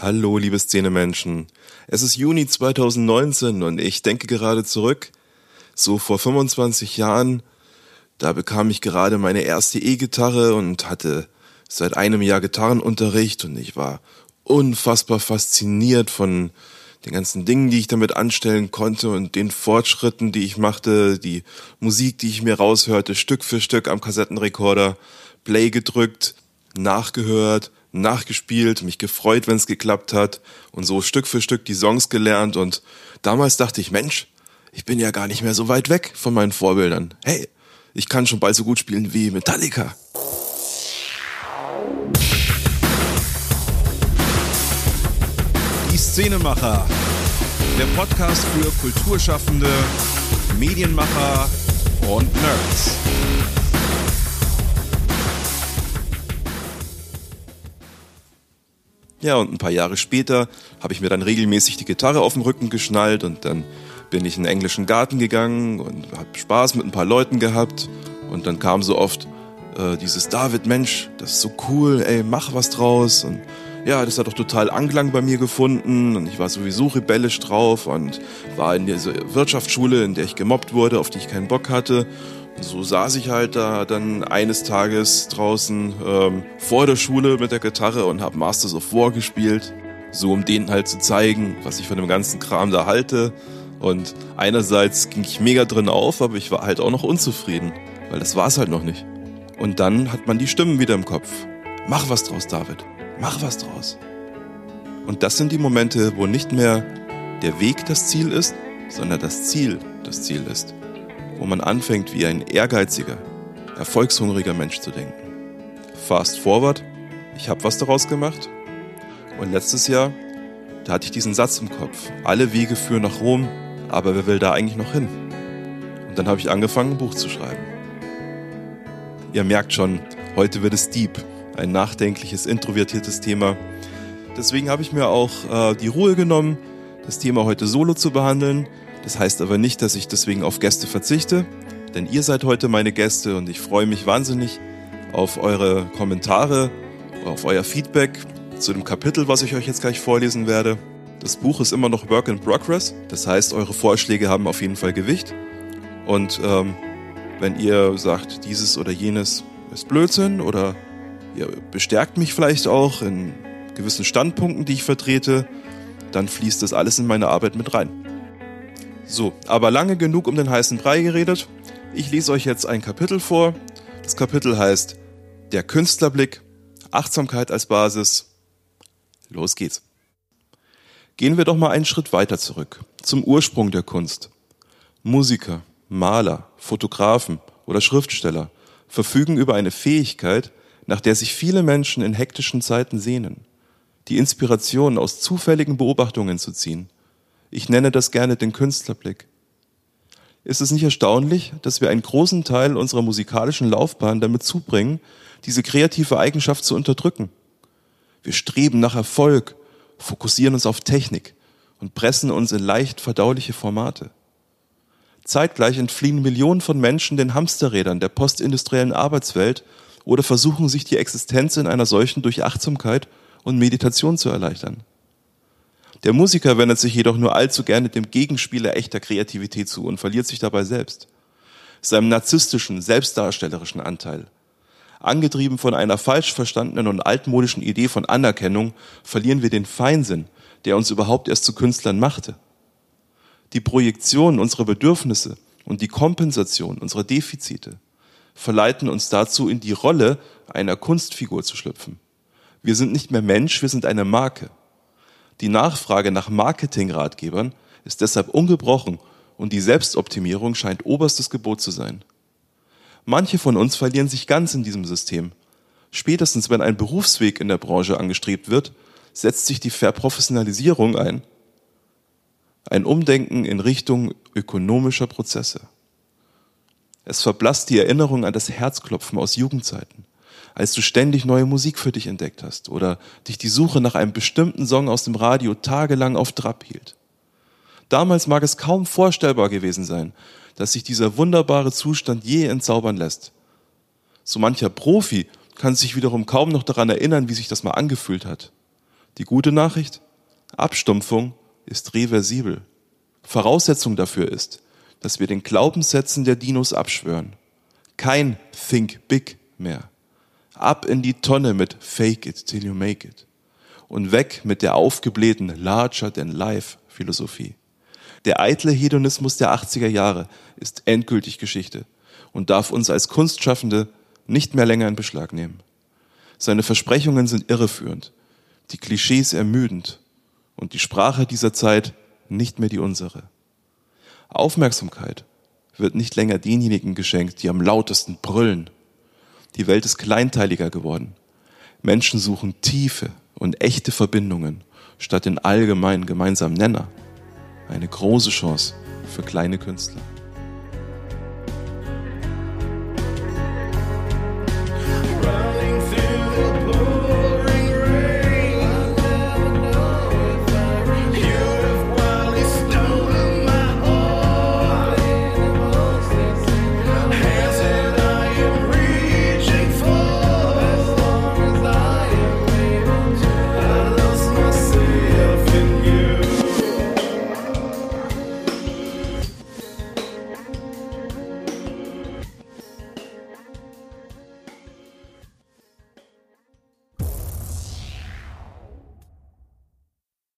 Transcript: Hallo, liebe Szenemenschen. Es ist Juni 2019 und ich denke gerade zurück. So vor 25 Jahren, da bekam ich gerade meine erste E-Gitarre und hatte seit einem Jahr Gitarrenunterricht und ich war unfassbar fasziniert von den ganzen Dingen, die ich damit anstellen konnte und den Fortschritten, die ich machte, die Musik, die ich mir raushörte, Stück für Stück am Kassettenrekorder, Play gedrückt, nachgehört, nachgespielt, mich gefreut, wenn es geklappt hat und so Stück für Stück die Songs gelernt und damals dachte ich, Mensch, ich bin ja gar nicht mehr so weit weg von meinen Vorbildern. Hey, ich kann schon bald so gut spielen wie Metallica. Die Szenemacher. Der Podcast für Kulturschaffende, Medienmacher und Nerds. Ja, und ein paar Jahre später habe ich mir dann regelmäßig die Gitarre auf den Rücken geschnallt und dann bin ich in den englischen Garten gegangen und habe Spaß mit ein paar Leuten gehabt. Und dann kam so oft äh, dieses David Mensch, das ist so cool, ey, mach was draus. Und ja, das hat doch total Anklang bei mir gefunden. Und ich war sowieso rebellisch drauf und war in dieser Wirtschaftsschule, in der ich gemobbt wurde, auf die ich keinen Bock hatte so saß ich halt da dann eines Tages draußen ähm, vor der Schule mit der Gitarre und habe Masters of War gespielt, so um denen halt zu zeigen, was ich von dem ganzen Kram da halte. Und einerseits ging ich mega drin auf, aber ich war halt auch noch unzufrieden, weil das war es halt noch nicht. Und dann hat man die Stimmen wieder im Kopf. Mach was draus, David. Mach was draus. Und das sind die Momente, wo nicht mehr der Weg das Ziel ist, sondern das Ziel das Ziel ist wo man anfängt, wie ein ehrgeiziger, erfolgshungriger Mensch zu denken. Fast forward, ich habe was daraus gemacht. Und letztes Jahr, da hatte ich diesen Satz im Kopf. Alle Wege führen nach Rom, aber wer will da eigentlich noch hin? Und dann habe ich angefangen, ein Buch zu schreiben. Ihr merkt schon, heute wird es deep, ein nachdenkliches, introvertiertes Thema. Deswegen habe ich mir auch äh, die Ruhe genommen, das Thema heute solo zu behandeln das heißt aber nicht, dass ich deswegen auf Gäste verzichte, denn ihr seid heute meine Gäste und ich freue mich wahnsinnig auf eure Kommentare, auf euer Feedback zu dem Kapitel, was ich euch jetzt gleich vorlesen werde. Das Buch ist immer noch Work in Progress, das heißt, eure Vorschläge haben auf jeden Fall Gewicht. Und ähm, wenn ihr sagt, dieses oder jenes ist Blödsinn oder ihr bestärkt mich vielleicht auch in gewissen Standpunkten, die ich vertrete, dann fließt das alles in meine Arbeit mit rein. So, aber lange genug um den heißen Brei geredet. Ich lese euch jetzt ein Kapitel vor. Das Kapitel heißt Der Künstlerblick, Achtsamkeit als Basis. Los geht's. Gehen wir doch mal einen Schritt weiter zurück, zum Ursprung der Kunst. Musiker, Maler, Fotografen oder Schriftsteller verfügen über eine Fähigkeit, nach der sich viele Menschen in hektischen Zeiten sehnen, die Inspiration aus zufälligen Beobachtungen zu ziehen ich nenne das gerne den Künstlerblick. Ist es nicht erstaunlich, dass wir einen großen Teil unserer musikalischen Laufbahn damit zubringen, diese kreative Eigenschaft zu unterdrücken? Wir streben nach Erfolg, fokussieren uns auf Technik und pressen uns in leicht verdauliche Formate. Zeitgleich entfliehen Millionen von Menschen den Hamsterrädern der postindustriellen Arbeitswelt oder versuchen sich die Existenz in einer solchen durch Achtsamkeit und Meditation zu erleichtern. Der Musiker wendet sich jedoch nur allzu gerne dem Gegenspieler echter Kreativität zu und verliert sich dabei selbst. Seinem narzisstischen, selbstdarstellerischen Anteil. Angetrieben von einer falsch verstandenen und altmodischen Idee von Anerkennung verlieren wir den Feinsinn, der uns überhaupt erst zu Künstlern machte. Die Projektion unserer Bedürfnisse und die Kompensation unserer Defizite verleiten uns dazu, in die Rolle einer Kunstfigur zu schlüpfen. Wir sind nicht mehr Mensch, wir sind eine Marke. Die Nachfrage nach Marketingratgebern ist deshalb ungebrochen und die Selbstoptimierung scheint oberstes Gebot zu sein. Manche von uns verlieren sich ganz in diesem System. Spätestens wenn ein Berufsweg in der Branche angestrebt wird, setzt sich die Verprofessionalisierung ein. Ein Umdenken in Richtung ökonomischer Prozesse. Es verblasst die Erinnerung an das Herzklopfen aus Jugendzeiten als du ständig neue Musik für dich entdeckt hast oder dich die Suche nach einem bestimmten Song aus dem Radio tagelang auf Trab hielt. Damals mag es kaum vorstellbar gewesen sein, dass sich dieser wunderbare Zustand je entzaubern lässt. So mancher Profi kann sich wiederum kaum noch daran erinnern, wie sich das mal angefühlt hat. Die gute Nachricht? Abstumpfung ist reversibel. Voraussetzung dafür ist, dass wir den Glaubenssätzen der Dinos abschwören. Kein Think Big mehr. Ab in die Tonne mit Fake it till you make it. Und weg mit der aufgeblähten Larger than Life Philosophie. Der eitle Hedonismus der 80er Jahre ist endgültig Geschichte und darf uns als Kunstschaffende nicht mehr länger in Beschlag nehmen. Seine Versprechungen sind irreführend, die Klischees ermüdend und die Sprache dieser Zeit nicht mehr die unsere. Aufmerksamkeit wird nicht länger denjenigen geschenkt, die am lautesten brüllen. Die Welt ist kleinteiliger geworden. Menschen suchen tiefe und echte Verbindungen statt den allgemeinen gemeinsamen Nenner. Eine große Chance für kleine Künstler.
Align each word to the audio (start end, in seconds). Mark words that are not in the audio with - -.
Hallo, 0.00 0.38
liebe 0.38 0.56
Szenemenschen. 0.56 1.48
Es 1.88 2.02
ist 2.02 2.16
Juni 2.16 2.46
2019 2.46 3.64
und 3.64 3.80
ich 3.80 4.00
denke 4.00 4.28
gerade 4.28 4.62
zurück. 4.62 5.10
So 5.74 5.98
vor 5.98 6.20
25 6.20 6.96
Jahren, 6.98 7.42
da 8.16 8.32
bekam 8.32 8.70
ich 8.70 8.80
gerade 8.80 9.18
meine 9.18 9.40
erste 9.40 9.80
E-Gitarre 9.80 10.54
und 10.54 10.88
hatte 10.88 11.26
seit 11.68 11.96
einem 11.96 12.22
Jahr 12.22 12.40
Gitarrenunterricht 12.40 13.44
und 13.44 13.58
ich 13.58 13.74
war 13.74 14.00
unfassbar 14.44 15.18
fasziniert 15.18 16.10
von 16.10 16.50
den 17.04 17.12
ganzen 17.12 17.44
Dingen, 17.44 17.68
die 17.68 17.80
ich 17.80 17.88
damit 17.88 18.16
anstellen 18.16 18.70
konnte 18.70 19.10
und 19.10 19.34
den 19.34 19.50
Fortschritten, 19.50 20.30
die 20.30 20.44
ich 20.44 20.58
machte, 20.58 21.18
die 21.18 21.42
Musik, 21.80 22.18
die 22.18 22.28
ich 22.28 22.42
mir 22.42 22.54
raushörte, 22.54 23.16
Stück 23.16 23.42
für 23.42 23.60
Stück 23.60 23.88
am 23.88 24.00
Kassettenrekorder, 24.00 24.96
Play 25.42 25.70
gedrückt, 25.70 26.36
nachgehört, 26.76 27.72
nachgespielt, 27.92 28.82
mich 28.82 28.98
gefreut, 28.98 29.46
wenn 29.46 29.56
es 29.56 29.66
geklappt 29.66 30.12
hat 30.12 30.40
und 30.72 30.84
so 30.84 31.00
Stück 31.00 31.26
für 31.26 31.40
Stück 31.40 31.64
die 31.64 31.74
Songs 31.74 32.08
gelernt 32.08 32.56
und 32.56 32.82
damals 33.22 33.56
dachte 33.56 33.80
ich, 33.80 33.90
Mensch, 33.90 34.28
ich 34.72 34.84
bin 34.84 34.98
ja 34.98 35.10
gar 35.10 35.26
nicht 35.26 35.42
mehr 35.42 35.54
so 35.54 35.68
weit 35.68 35.88
weg 35.88 36.12
von 36.14 36.34
meinen 36.34 36.52
Vorbildern. 36.52 37.14
Hey, 37.24 37.48
ich 37.94 38.08
kann 38.08 38.26
schon 38.26 38.40
bald 38.40 38.54
so 38.54 38.64
gut 38.64 38.78
spielen 38.78 39.12
wie 39.12 39.30
Metallica. 39.30 39.94
Die 45.90 45.96
Szenemacher. 45.96 46.86
Der 47.78 47.86
Podcast 47.96 48.44
für 48.54 48.70
Kulturschaffende, 48.80 49.70
Medienmacher 50.58 51.48
und 52.08 52.32
Nerds. 52.34 52.96
Ja, 59.20 59.36
und 59.36 59.52
ein 59.52 59.58
paar 59.58 59.70
Jahre 59.70 59.96
später 59.96 60.48
habe 60.80 60.92
ich 60.92 61.00
mir 61.00 61.08
dann 61.08 61.22
regelmäßig 61.22 61.76
die 61.76 61.84
Gitarre 61.84 62.20
auf 62.20 62.34
den 62.34 62.42
Rücken 62.42 62.70
geschnallt 62.70 63.24
und 63.24 63.44
dann 63.44 63.64
bin 64.10 64.24
ich 64.24 64.36
in 64.36 64.44
den 64.44 64.52
englischen 64.52 64.86
Garten 64.86 65.18
gegangen 65.18 65.80
und 65.80 66.06
habe 66.12 66.26
Spaß 66.32 66.76
mit 66.76 66.86
ein 66.86 66.92
paar 66.92 67.04
Leuten 67.04 67.40
gehabt. 67.40 67.88
Und 68.30 68.46
dann 68.46 68.60
kam 68.60 68.82
so 68.82 68.96
oft 68.96 69.26
äh, 69.76 69.96
dieses 69.96 70.28
David 70.28 70.66
Mensch, 70.66 71.10
das 71.18 71.32
ist 71.32 71.40
so 71.40 71.52
cool, 71.68 72.02
ey, 72.06 72.22
mach 72.22 72.54
was 72.54 72.70
draus. 72.70 73.24
Und 73.24 73.40
ja, 73.84 74.04
das 74.04 74.18
hat 74.18 74.28
doch 74.28 74.34
total 74.34 74.70
Anklang 74.70 75.10
bei 75.10 75.20
mir 75.20 75.38
gefunden. 75.38 76.16
Und 76.16 76.28
ich 76.28 76.38
war 76.38 76.48
sowieso 76.48 76.86
rebellisch 76.86 77.40
drauf 77.40 77.86
und 77.88 78.20
war 78.56 78.76
in 78.76 78.86
dieser 78.86 79.14
Wirtschaftsschule, 79.34 80.04
in 80.04 80.14
der 80.14 80.24
ich 80.24 80.36
gemobbt 80.36 80.72
wurde, 80.72 81.00
auf 81.00 81.10
die 81.10 81.18
ich 81.18 81.28
keinen 81.28 81.48
Bock 81.48 81.70
hatte 81.70 82.06
so 82.60 82.82
saß 82.82 83.16
ich 83.16 83.30
halt 83.30 83.56
da 83.56 83.84
dann 83.84 84.24
eines 84.24 84.62
Tages 84.62 85.28
draußen 85.28 85.94
ähm, 86.04 86.42
vor 86.58 86.86
der 86.86 86.96
Schule 86.96 87.38
mit 87.38 87.52
der 87.52 87.58
Gitarre 87.58 88.06
und 88.06 88.20
habe 88.20 88.36
Masters 88.36 88.74
of 88.74 88.92
War 88.92 89.10
gespielt, 89.10 89.74
so 90.10 90.32
um 90.32 90.44
denen 90.44 90.70
halt 90.70 90.88
zu 90.88 90.98
zeigen, 90.98 91.56
was 91.62 91.80
ich 91.80 91.88
von 91.88 91.96
dem 91.96 92.08
ganzen 92.08 92.40
Kram 92.40 92.70
da 92.70 92.86
halte. 92.86 93.32
Und 93.80 94.14
einerseits 94.36 95.08
ging 95.10 95.22
ich 95.22 95.40
mega 95.40 95.64
drin 95.64 95.88
auf, 95.88 96.20
aber 96.20 96.36
ich 96.36 96.50
war 96.50 96.62
halt 96.62 96.80
auch 96.80 96.90
noch 96.90 97.04
unzufrieden, 97.04 97.72
weil 98.10 98.18
das 98.18 98.34
war 98.34 98.46
es 98.46 98.58
halt 98.58 98.68
noch 98.68 98.82
nicht. 98.82 99.06
Und 99.58 99.80
dann 99.80 100.12
hat 100.12 100.26
man 100.26 100.38
die 100.38 100.46
Stimmen 100.46 100.78
wieder 100.78 100.94
im 100.94 101.04
Kopf. 101.04 101.28
Mach 101.86 102.08
was 102.08 102.24
draus, 102.24 102.46
David. 102.46 102.84
Mach 103.20 103.40
was 103.42 103.58
draus. 103.58 103.98
Und 105.06 105.22
das 105.22 105.36
sind 105.36 105.52
die 105.52 105.58
Momente, 105.58 106.16
wo 106.16 106.26
nicht 106.26 106.52
mehr 106.52 106.84
der 107.42 107.60
Weg 107.60 107.86
das 107.86 108.08
Ziel 108.08 108.32
ist, 108.32 108.54
sondern 108.88 109.20
das 109.20 109.48
Ziel 109.48 109.78
das 110.04 110.22
Ziel 110.22 110.44
ist 110.50 110.74
wo 111.38 111.46
man 111.46 111.60
anfängt, 111.60 112.14
wie 112.14 112.26
ein 112.26 112.42
ehrgeiziger, 112.42 113.16
erfolgshungriger 113.76 114.54
Mensch 114.54 114.80
zu 114.80 114.90
denken. 114.90 115.12
Fast 116.06 116.38
forward, 116.40 116.82
ich 117.36 117.48
habe 117.48 117.62
was 117.64 117.78
daraus 117.78 118.08
gemacht. 118.08 118.48
Und 119.40 119.52
letztes 119.52 119.86
Jahr, 119.86 120.12
da 120.84 120.94
hatte 120.94 121.04
ich 121.04 121.10
diesen 121.12 121.34
Satz 121.34 121.58
im 121.58 121.70
Kopf. 121.70 122.10
Alle 122.24 122.52
Wege 122.52 122.76
führen 122.76 123.02
nach 123.02 123.20
Rom, 123.20 123.48
aber 123.88 124.14
wer 124.14 124.26
will 124.26 124.38
da 124.38 124.52
eigentlich 124.52 124.76
noch 124.76 124.92
hin? 124.92 125.08
Und 126.08 126.18
dann 126.18 126.26
habe 126.26 126.40
ich 126.40 126.50
angefangen, 126.50 126.92
ein 126.92 126.98
Buch 126.98 127.14
zu 127.14 127.28
schreiben. 127.28 127.62
Ihr 129.32 129.44
merkt 129.44 129.72
schon, 129.72 130.00
heute 130.34 130.62
wird 130.62 130.74
es 130.74 130.90
deep, 130.90 131.22
ein 131.56 131.70
nachdenkliches, 131.70 132.46
introvertiertes 132.46 133.20
Thema. 133.20 133.56
Deswegen 134.36 134.70
habe 134.70 134.82
ich 134.82 134.92
mir 134.92 135.06
auch 135.08 135.30
äh, 135.50 135.74
die 135.74 135.88
Ruhe 135.88 136.14
genommen, 136.16 136.58
das 137.04 137.18
Thema 137.18 137.44
heute 137.44 137.66
solo 137.66 137.94
zu 137.94 138.10
behandeln 138.10 138.66
das 139.04 139.18
heißt 139.18 139.40
aber 139.40 139.58
nicht, 139.58 139.82
dass 139.82 139.94
ich 139.94 140.08
deswegen 140.08 140.42
auf 140.42 140.60
Gäste 140.60 140.86
verzichte, 140.86 141.46
denn 141.94 142.06
ihr 142.06 142.22
seid 142.22 142.44
heute 142.44 142.68
meine 142.68 142.92
Gäste 142.92 143.36
und 143.36 143.48
ich 143.48 143.60
freue 143.60 143.86
mich 143.86 144.06
wahnsinnig 144.06 144.60
auf 145.12 145.42
eure 145.42 145.86
Kommentare, 145.96 146.70
auf 147.24 147.44
euer 147.44 147.64
Feedback 147.64 148.18
zu 148.58 148.72
dem 148.72 148.84
Kapitel, 148.84 149.28
was 149.28 149.42
ich 149.42 149.54
euch 149.54 149.66
jetzt 149.66 149.80
gleich 149.80 150.00
vorlesen 150.00 150.46
werde. 150.46 150.78
Das 151.20 151.36
Buch 151.36 151.60
ist 151.60 151.72
immer 151.72 151.88
noch 151.88 152.08
Work 152.10 152.28
in 152.28 152.38
Progress, 152.38 152.94
das 153.08 153.26
heißt, 153.26 153.52
eure 153.52 153.72
Vorschläge 153.72 154.28
haben 154.28 154.46
auf 154.46 154.60
jeden 154.60 154.76
Fall 154.76 154.92
Gewicht. 154.92 155.34
Und 156.06 156.40
ähm, 156.42 156.74
wenn 157.40 157.58
ihr 157.58 157.96
sagt, 157.98 158.44
dieses 158.44 158.78
oder 158.78 158.90
jenes 158.90 159.44
ist 159.72 159.88
Blödsinn 159.88 160.40
oder 160.40 160.74
ihr 161.36 161.48
bestärkt 161.70 162.18
mich 162.18 162.34
vielleicht 162.34 162.66
auch 162.66 163.02
in 163.02 163.32
gewissen 163.74 164.04
Standpunkten, 164.04 164.64
die 164.64 164.74
ich 164.74 164.82
vertrete, 164.82 165.46
dann 166.12 166.28
fließt 166.28 166.62
das 166.62 166.72
alles 166.72 166.98
in 166.98 167.06
meine 167.06 167.28
Arbeit 167.28 167.54
mit 167.54 167.74
rein. 167.74 167.90
So, 169.10 169.32
aber 169.46 169.70
lange 169.70 169.96
genug 169.96 170.28
um 170.28 170.36
den 170.36 170.50
heißen 170.50 170.76
Brei 170.76 171.00
geredet. 171.00 171.48
Ich 171.94 172.10
lese 172.10 172.30
euch 172.30 172.44
jetzt 172.44 172.66
ein 172.66 172.82
Kapitel 172.82 173.20
vor. 173.20 173.54
Das 174.02 174.16
Kapitel 174.16 174.58
heißt 174.58 174.96
Der 175.50 175.62
Künstlerblick, 175.62 176.42
Achtsamkeit 176.90 177.50
als 177.50 177.64
Basis. 177.64 178.34
Los 179.30 179.56
geht's. 179.56 179.82
Gehen 181.16 181.38
wir 181.38 181.46
doch 181.46 181.56
mal 181.56 181.70
einen 181.70 181.86
Schritt 181.86 182.12
weiter 182.12 182.38
zurück, 182.38 182.84
zum 183.02 183.24
Ursprung 183.24 183.70
der 183.70 183.82
Kunst. 183.82 184.28
Musiker, 185.02 185.62
Maler, 185.88 186.46
Fotografen 186.58 187.40
oder 187.64 187.80
Schriftsteller 187.80 188.50
verfügen 188.88 189.38
über 189.38 189.54
eine 189.54 189.70
Fähigkeit, 189.70 190.52
nach 190.86 191.00
der 191.00 191.14
sich 191.14 191.34
viele 191.34 191.62
Menschen 191.62 192.02
in 192.02 192.12
hektischen 192.12 192.60
Zeiten 192.60 192.98
sehnen, 192.98 193.46
die 194.08 194.18
Inspiration 194.18 194.98
aus 194.98 195.20
zufälligen 195.20 195.78
Beobachtungen 195.78 196.38
zu 196.38 196.52
ziehen 196.52 196.90
ich 197.50 197.68
nenne 197.68 197.90
das 197.90 198.10
gerne 198.10 198.36
den 198.36 198.52
Künstlerblick. 198.52 199.26
Ist 200.44 200.60
es 200.60 200.70
nicht 200.70 200.82
erstaunlich, 200.82 201.52
dass 201.62 201.80
wir 201.80 201.90
einen 201.90 202.02
großen 202.02 202.44
Teil 202.44 202.76
unserer 202.76 203.02
musikalischen 203.02 203.70
Laufbahn 203.70 204.20
damit 204.20 204.42
zubringen, 204.42 205.00
diese 205.44 205.62
kreative 205.62 206.18
Eigenschaft 206.18 206.64
zu 206.64 206.74
unterdrücken? 206.74 207.30
Wir 208.22 208.32
streben 208.32 208.80
nach 208.80 208.94
Erfolg, 208.94 209.56
fokussieren 209.98 210.54
uns 210.54 210.66
auf 210.66 210.80
Technik 210.80 211.34
und 211.80 211.94
pressen 211.94 212.30
uns 212.30 212.52
in 212.52 212.60
leicht 212.60 213.00
verdauliche 213.00 213.52
Formate. 213.52 214.10
Zeitgleich 215.24 215.76
entfliehen 215.76 216.22
Millionen 216.22 216.62
von 216.62 216.80
Menschen 216.80 217.18
den 217.18 217.34
Hamsterrädern 217.34 218.00
der 218.00 218.08
postindustriellen 218.08 218.92
Arbeitswelt 218.92 219.64
oder 220.04 220.22
versuchen 220.22 220.70
sich 220.70 220.84
die 220.84 220.96
Existenz 220.96 221.58
in 221.58 221.66
einer 221.66 221.84
solchen 221.84 222.22
durch 222.22 222.42
Achtsamkeit 222.42 223.08
und 223.44 223.58
Meditation 223.58 224.16
zu 224.16 224.30
erleichtern. 224.30 224.78
Der 226.04 226.12
Musiker 226.12 226.58
wendet 226.58 226.78
sich 226.78 226.94
jedoch 226.94 227.16
nur 227.16 227.34
allzu 227.34 227.64
gerne 227.64 227.88
dem 227.88 228.10
Gegenspieler 228.10 228.76
echter 228.76 229.00
Kreativität 229.00 229.68
zu 229.68 229.84
und 229.84 229.98
verliert 229.98 230.26
sich 230.26 230.38
dabei 230.38 230.64
selbst. 230.64 231.08
Seinem 231.80 232.08
narzisstischen, 232.08 232.80
selbstdarstellerischen 232.80 233.80
Anteil. 233.80 234.26
Angetrieben 235.00 235.58
von 235.58 235.74
einer 235.74 235.98
falsch 235.98 236.32
verstandenen 236.32 236.88
und 236.88 237.00
altmodischen 237.00 237.62
Idee 237.62 237.88
von 237.88 238.04
Anerkennung 238.04 238.74
verlieren 239.02 239.42
wir 239.42 239.50
den 239.50 239.64
Feinsinn, 239.64 240.26
der 240.64 240.76
uns 240.76 240.90
überhaupt 240.90 241.28
erst 241.28 241.44
zu 241.44 241.52
Künstlern 241.54 241.98
machte. 241.98 242.36
Die 243.52 243.60
Projektion 243.60 244.40
unserer 244.40 244.64
Bedürfnisse 244.64 245.38
und 245.64 245.80
die 245.80 245.88
Kompensation 245.88 246.78
unserer 246.78 247.04
Defizite 247.04 247.78
verleiten 248.34 248.88
uns 248.88 249.08
dazu, 249.08 249.48
in 249.48 249.60
die 249.60 249.72
Rolle 249.72 250.18
einer 250.48 250.76
Kunstfigur 250.76 251.42
zu 251.42 251.56
schlüpfen. 251.56 251.98
Wir 252.62 252.74
sind 252.74 252.92
nicht 252.92 253.10
mehr 253.10 253.22
Mensch, 253.22 253.62
wir 253.62 253.68
sind 253.68 253.84
eine 253.86 254.04
Marke. 254.04 254.50
Die 255.40 255.48
Nachfrage 255.48 256.10
nach 256.10 256.28
Marketingratgebern 256.28 257.54
ist 257.84 258.00
deshalb 258.00 258.28
ungebrochen 258.28 258.98
und 259.36 259.52
die 259.52 259.60
Selbstoptimierung 259.60 260.54
scheint 260.54 260.84
oberstes 260.84 261.30
Gebot 261.30 261.60
zu 261.60 261.70
sein. 261.70 262.04
Manche 263.04 263.38
von 263.38 263.56
uns 263.56 263.76
verlieren 263.76 264.08
sich 264.08 264.26
ganz 264.26 264.54
in 264.54 264.64
diesem 264.64 264.84
System. 264.84 265.32
Spätestens 265.90 266.50
wenn 266.50 266.60
ein 266.60 266.76
Berufsweg 266.76 267.40
in 267.40 267.48
der 267.48 267.58
Branche 267.58 267.98
angestrebt 267.98 268.50
wird, 268.50 268.72
setzt 269.12 269.46
sich 269.46 269.60
die 269.60 269.70
Verprofessionalisierung 269.70 270.96
ein. 270.96 271.22
Ein 272.68 272.84
Umdenken 272.84 273.44
in 273.44 273.60
Richtung 273.60 274.12
ökonomischer 274.34 275.06
Prozesse. 275.06 275.60
Es 277.04 277.22
verblasst 277.22 277.70
die 277.70 277.78
Erinnerung 277.78 278.26
an 278.26 278.34
das 278.34 278.50
Herzklopfen 278.50 279.18
aus 279.18 279.36
Jugendzeiten 279.36 280.07
als 280.58 280.72
du 280.72 280.82
ständig 280.82 281.24
neue 281.24 281.46
Musik 281.46 281.78
für 281.78 281.92
dich 281.92 282.08
entdeckt 282.08 282.42
hast 282.42 282.68
oder 282.68 282.98
dich 283.28 283.38
die 283.38 283.48
Suche 283.48 283.80
nach 283.80 283.94
einem 283.94 284.12
bestimmten 284.12 284.66
Song 284.66 284.88
aus 284.88 285.04
dem 285.04 285.14
Radio 285.14 285.54
tagelang 285.54 286.16
auf 286.16 286.32
Trab 286.32 286.64
hielt. 286.64 286.96
Damals 287.88 288.26
mag 288.26 288.42
es 288.42 288.56
kaum 288.56 288.84
vorstellbar 288.84 289.50
gewesen 289.50 289.84
sein, 289.84 290.12
dass 290.56 290.72
sich 290.72 290.82
dieser 290.82 291.16
wunderbare 291.16 291.70
Zustand 291.70 292.24
je 292.24 292.46
entzaubern 292.46 292.96
lässt. 292.96 293.30
So 294.24 294.40
mancher 294.40 294.68
Profi 294.68 295.28
kann 295.54 295.76
sich 295.76 295.94
wiederum 295.94 296.26
kaum 296.26 296.48
noch 296.48 296.64
daran 296.64 296.90
erinnern, 296.90 297.28
wie 297.28 297.34
sich 297.34 297.46
das 297.46 297.62
mal 297.62 297.70
angefühlt 297.70 298.26
hat. 298.26 298.50
Die 299.18 299.24
gute 299.24 299.52
Nachricht? 299.52 300.00
Abstumpfung 300.56 301.34
ist 301.66 301.94
reversibel. 301.94 302.62
Voraussetzung 303.22 303.94
dafür 303.94 304.30
ist, 304.30 304.60
dass 304.98 305.20
wir 305.20 305.28
den 305.28 305.44
Glaubenssätzen 305.44 306.24
der 306.24 306.34
Dinos 306.34 306.72
abschwören. 306.72 307.34
Kein 307.96 308.36
Think 308.68 309.06
Big 309.06 309.38
mehr. 309.56 309.88
Ab 310.60 310.84
in 310.84 311.02
die 311.02 311.14
Tonne 311.14 311.54
mit 311.54 311.76
Fake 311.80 312.26
it 312.26 312.46
till 312.46 312.64
you 312.64 312.74
make 312.74 313.06
it. 313.06 313.26
Und 313.88 314.12
weg 314.12 314.42
mit 314.44 314.62
der 314.62 314.74
aufgeblähten 314.74 315.48
Larger 315.62 316.12
than 316.12 316.28
Life 316.28 316.78
Philosophie. 316.88 317.54
Der 318.24 318.40
eitle 318.40 318.72
Hedonismus 318.72 319.36
der 319.36 319.54
80er 319.54 319.86
Jahre 319.86 320.28
ist 320.56 320.82
endgültig 320.84 321.38
Geschichte 321.38 321.86
und 322.32 322.50
darf 322.50 322.70
uns 322.70 322.90
als 322.90 323.08
Kunstschaffende 323.08 323.88
nicht 324.26 324.54
mehr 324.54 324.66
länger 324.66 324.88
in 324.88 324.96
Beschlag 324.96 325.32
nehmen. 325.32 325.60
Seine 326.38 326.62
Versprechungen 326.62 327.26
sind 327.26 327.50
irreführend, 327.50 328.12
die 328.70 328.78
Klischees 328.78 329.32
ermüdend 329.32 330.00
und 330.56 330.72
die 330.72 330.78
Sprache 330.78 331.26
dieser 331.26 331.52
Zeit 331.52 331.94
nicht 332.28 332.58
mehr 332.58 332.68
die 332.68 332.78
unsere. 332.78 333.24
Aufmerksamkeit 334.28 335.24
wird 335.76 335.94
nicht 335.94 336.16
länger 336.16 336.38
denjenigen 336.38 336.94
geschenkt, 336.94 337.42
die 337.42 337.48
am 337.48 337.60
lautesten 337.60 338.18
brüllen. 338.20 338.68
Die 339.58 339.66
Welt 339.66 339.84
ist 339.84 339.98
kleinteiliger 339.98 340.70
geworden. 340.70 341.14
Menschen 341.82 342.20
suchen 342.20 342.54
tiefe 342.60 343.10
und 343.34 343.60
echte 343.60 343.90
Verbindungen 343.90 344.62
statt 344.98 345.24
den 345.24 345.38
allgemeinen 345.38 346.06
gemeinsamen 346.06 346.54
Nenner. 346.54 346.88
Eine 347.68 347.88
große 347.88 348.30
Chance 348.30 348.74
für 349.08 349.22
kleine 349.22 349.58
Künstler. 349.58 350.00